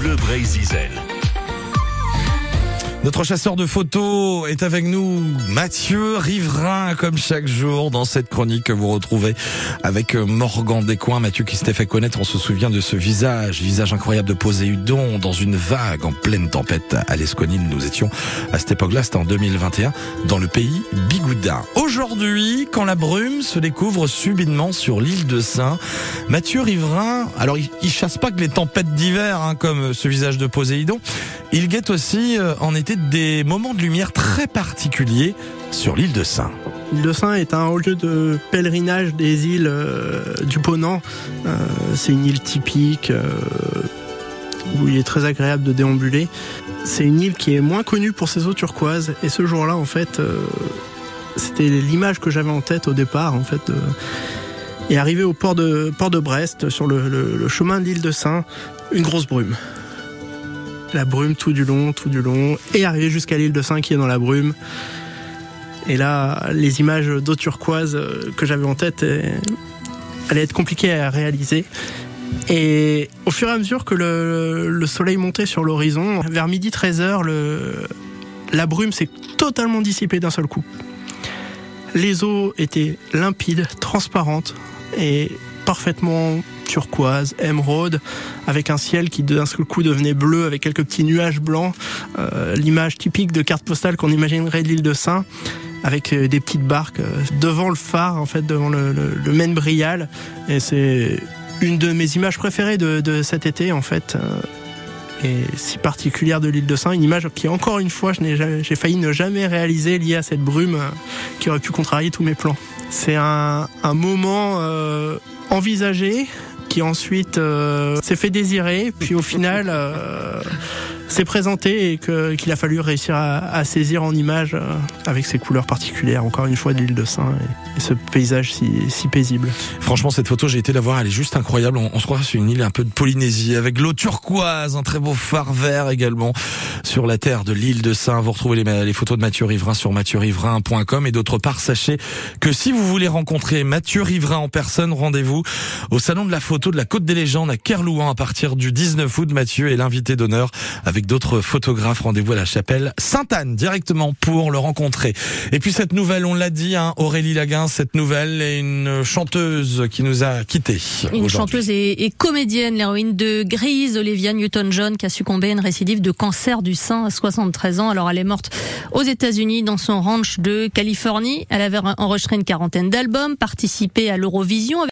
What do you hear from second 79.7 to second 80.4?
dissipée d'un